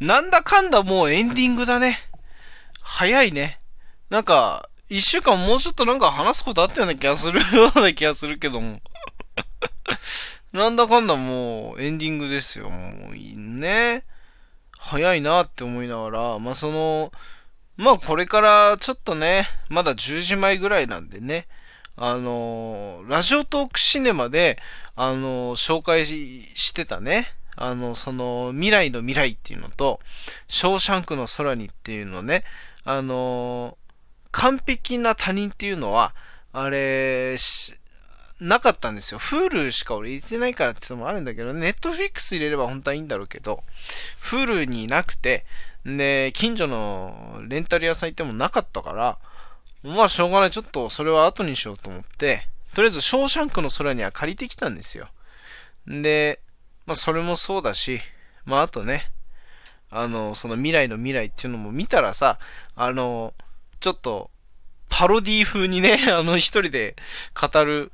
[0.00, 1.98] なんだかんだもうエンディングだね。
[2.80, 3.60] 早いね。
[4.08, 8.80] なんか、一週間もうちょっとなんか話すことあったような気がするような気がするけども。
[10.52, 12.70] なんだかんだもうエンディングですよ。
[12.70, 14.04] もういいね。
[14.78, 17.12] 早いなって思いながら、まあその、
[17.76, 21.46] まあこれからちょっとね、まだ10時前ぐらいなんでね、
[21.96, 24.58] あのラジオトークシネマで、
[24.96, 30.00] あの紹介してたね、あの、その、未来の未来っていうのと、
[30.48, 32.44] ショーシャンクの空にっていうのね、
[32.84, 33.76] あの
[34.32, 36.14] 完璧な他人っていうのは、
[36.52, 37.36] あれ、
[38.40, 39.20] なかったんですよ。
[39.20, 43.62] Hulu しか俺入れてないからってのもあるんだけど、Netflix 入れれば本当はいいんだろうけど、
[44.30, 45.44] Hulu になくて、
[45.84, 49.18] で、近所のレンタル屋さん行ってもなかったから、
[49.82, 50.50] まあしょうがない。
[50.50, 55.08] ちょっとそれは後にしようと思って、とりあえずショーシャンクの空には借りてきたんですよ。
[55.86, 56.40] で、
[56.90, 58.00] まあそれもそうだし、
[58.44, 59.12] まああとね、
[59.90, 62.40] あの、その未来の未来っていうのも見たらさ、
[62.74, 63.32] あの、
[63.78, 64.28] ちょっと、
[64.88, 66.96] パロディ風にね、 あの、一人で
[67.40, 67.92] 語る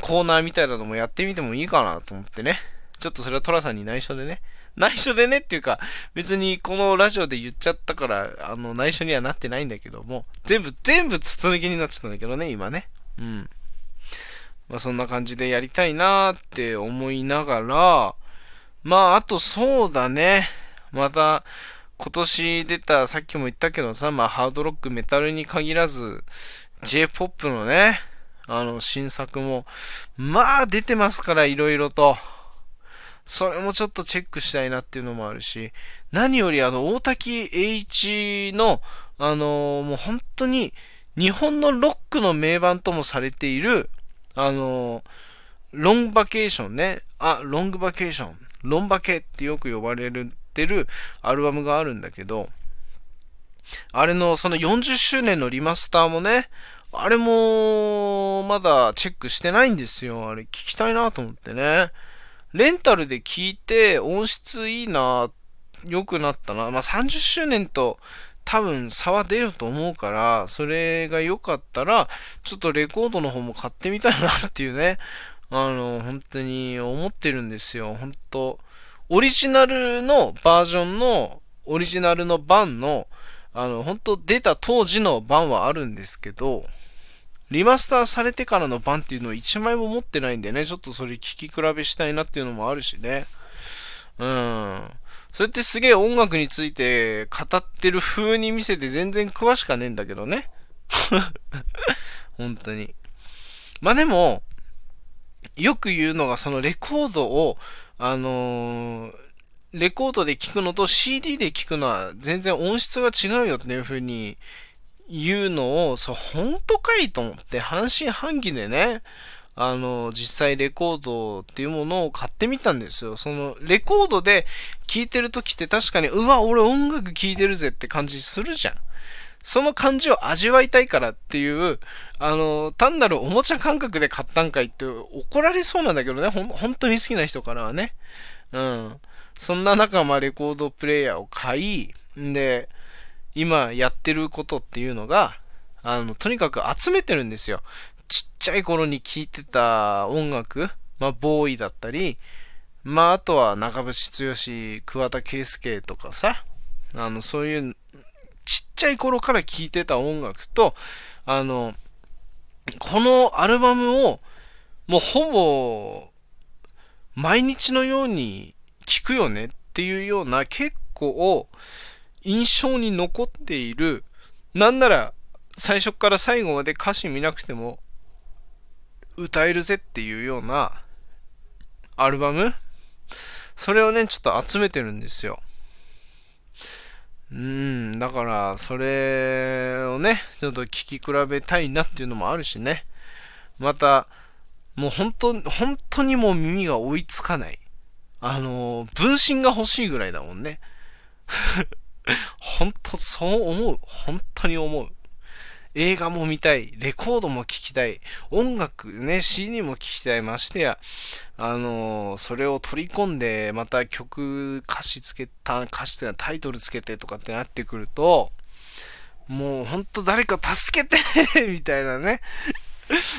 [0.00, 2.58] コーナーみたいなのもやってみてもいいかなと思ってね。
[2.98, 4.42] ちょっとそれはトラさんに内緒でね。
[4.74, 5.78] 内緒でねっていうか、
[6.14, 12.88] 別にこのラジオで言っちゃったから、あの、内緒にはなってないんだけども、全部、全部筒抜けになっちゃったんだけどね、今ね。
[13.20, 13.48] うん。
[14.68, 18.14] まあそんな感じでやりたいなーって思いながら、
[18.82, 20.48] まああとそうだね。
[20.92, 21.44] また、
[21.98, 26.24] 今年出た、さっきも言ったけどさ、まあハードロック、メタルに限らず、
[26.82, 28.00] J-POP のね、
[28.46, 29.66] あの、新作も、
[30.16, 32.16] まあ出てますから、いろいろと。
[33.26, 35.72] それもちょっとチェックしたいなっていうのもあるし、
[36.12, 38.80] 何よりあの、大滝栄一の、
[39.18, 40.72] あのー、もう本当に、
[41.18, 43.90] 日本のロックの名盤ともされている、
[44.36, 45.02] あの、
[45.72, 47.02] ロングバケーションね。
[47.18, 48.38] あ、ロングバケーション。
[48.62, 50.10] ロンバケってよく呼ばれ
[50.54, 50.86] てる
[51.22, 52.48] アルバムがあるんだけど、
[53.92, 56.48] あれのその40周年のリマスターもね、
[56.92, 60.28] あれもまだチェックしてないんですよ。
[60.28, 61.90] あれ聞きたいなと思ってね。
[62.52, 65.30] レンタルで聞いて音質いいな、
[65.84, 66.70] 良くなったな。
[66.70, 67.98] まあ、30周年と
[68.46, 72.08] 多分差は出ると思うから、それが良かったら、
[72.44, 74.98] ちょっとレコードの方も買ってみたいなっていうね。
[75.50, 77.94] あの、本当に思ってるんですよ。
[77.94, 78.58] 本当
[79.08, 83.08] オリジナルのバージョンの、オリジナルの版の、
[83.52, 86.66] あの、本当出た当時の版はあるんですけど、
[87.50, 93.26] リマスターされてからの版っていうのを1枚も持ってないんでね、ちょっとそれ聞き比べしたいなっていうのもあるしね。
[94.18, 94.90] うん。
[95.36, 100.48] それってすげえ音楽について語ってる風に見せて全然詳しかねえんだけどね。
[102.38, 102.94] 本当に。
[103.82, 104.42] まあでも、
[105.54, 107.58] よく言うのがそのレコードを、
[107.98, 109.14] あのー、
[109.74, 114.38] レコードで聴くのと CD で聴くのは全然音質が違うよっていう風に
[115.06, 119.02] 言うのを、そう、本当かいと思って、半信半疑でね、
[119.58, 123.16] あの、実際レコードっていうものを買ってみたんですよ。
[123.16, 124.46] その、レコードで
[124.86, 128.74] 聴いてる時って確かに、うわ、俺音楽聴いてるぜって感じするじゃん。
[129.42, 131.78] その感じを味わいたいからっていう、
[132.18, 137.94] あの、単なるおもちゃ感覚で買ったんかいって怒られそうなんだけどね、ほん、本当に好きな人からはね。
[138.52, 139.00] うん。
[139.38, 142.68] そんな中、まあ、レコードプレイヤーを買い、んで、
[143.34, 145.38] 今やってることっていうのが、
[145.82, 147.62] あの、とにかく集めてるんですよ。
[148.08, 152.18] ちっちゃい頃に聴いてた音楽、まあ、ボーイだったり、
[152.84, 156.44] まあ、あとは中渕剛、桑田佳祐とかさ、
[156.94, 157.76] あの、そういう、
[158.44, 160.74] ちっちゃい頃から聴いてた音楽と、
[161.24, 161.74] あの、
[162.78, 164.20] このアルバムを、
[164.86, 166.08] もうほぼ、
[167.14, 168.54] 毎日のように
[168.86, 171.48] 聴くよねっていうような結構、
[172.22, 174.04] 印象に残っている、
[174.54, 175.12] なんなら
[175.58, 177.78] 最初から最後まで歌詞見なくても
[179.16, 180.82] 歌えるぜっていうような
[181.96, 182.54] アルバム？
[183.56, 185.40] それをね、ちょっと集めてるんですよ。
[187.32, 192.84] うん、だから、それをね、ちょっと聞き比べたいなっていうのもあるしね。
[193.58, 194.06] また、
[194.76, 197.58] もう本当、本当にもう耳が追いつかない。
[198.20, 200.60] あの、分身が欲しいぐらいだもんね。
[202.38, 203.78] 本当そう思う。
[203.82, 204.88] 本当に思う。
[205.78, 206.72] 映画も見たい。
[206.78, 208.00] レコードも聴きたい。
[208.30, 210.22] 音楽ね、CD も聴きたい。
[210.22, 210.78] ましてや、
[211.36, 218.32] あのー、それを取り込んで、また曲、歌詞つけた、歌詞ってタイトルつけてとかってなってくると、
[219.28, 220.98] もうほんと誰か助けて
[221.50, 222.20] みたいなね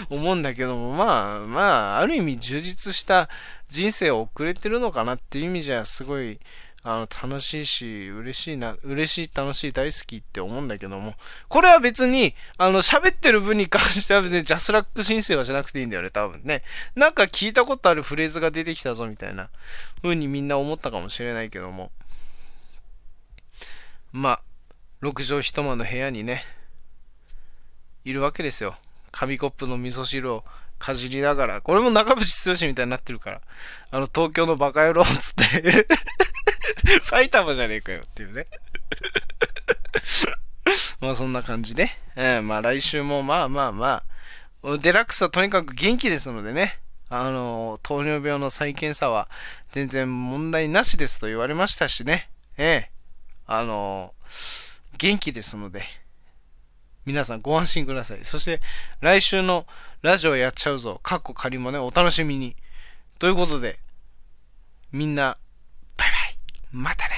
[0.10, 3.30] 思うんだけども、まあ、まあ、ある意味充実した
[3.70, 6.40] 人生を送れてるのかなっていう意味じゃ、すごい、
[6.84, 11.16] あの、楽しいし、嬉しいな、嬉しい、楽しい、大好きって思うんだけども、
[11.50, 16.64] これは別に、あの、喋ってる分に関しては別にジャスラック申請はしなくていいんだよね、多分ね。
[16.96, 19.50] なんか聞いたことあるフレーズが出てきたぞ、みたいな
[20.02, 21.92] 風にみんな思ったかもしれないけども。
[24.14, 24.42] まあ、
[25.02, 26.46] 6畳一間の部屋にね、
[28.06, 28.78] いるわけですよ。
[29.12, 30.46] 紙コップの味噌汁を
[30.80, 33.42] かじりながら、これも中渕剛みたいになってるから、
[33.92, 35.88] あの、東京のバカ野郎っつって
[37.02, 38.48] 埼玉じゃねえかよっていうね。
[41.00, 44.04] まあそんな感じで、えー、まあ来週もまあまあま
[44.64, 46.80] あ、デラックスはとにかく元気ですのでね、
[47.10, 49.30] あの、糖尿病の再検査は
[49.72, 52.92] 全然問題なしですと言われましたしね、ええ、
[53.46, 54.14] あの、
[54.98, 55.84] 元気ですので、
[57.06, 58.20] 皆さんご安心ください。
[58.24, 58.60] そして
[59.00, 59.66] 来週の
[60.02, 62.56] ラジオやっちゃうぞ、カッコ仮もね、お楽しみに。
[63.20, 63.80] ということで、
[64.92, 65.38] みんな、
[66.78, 67.17] matará.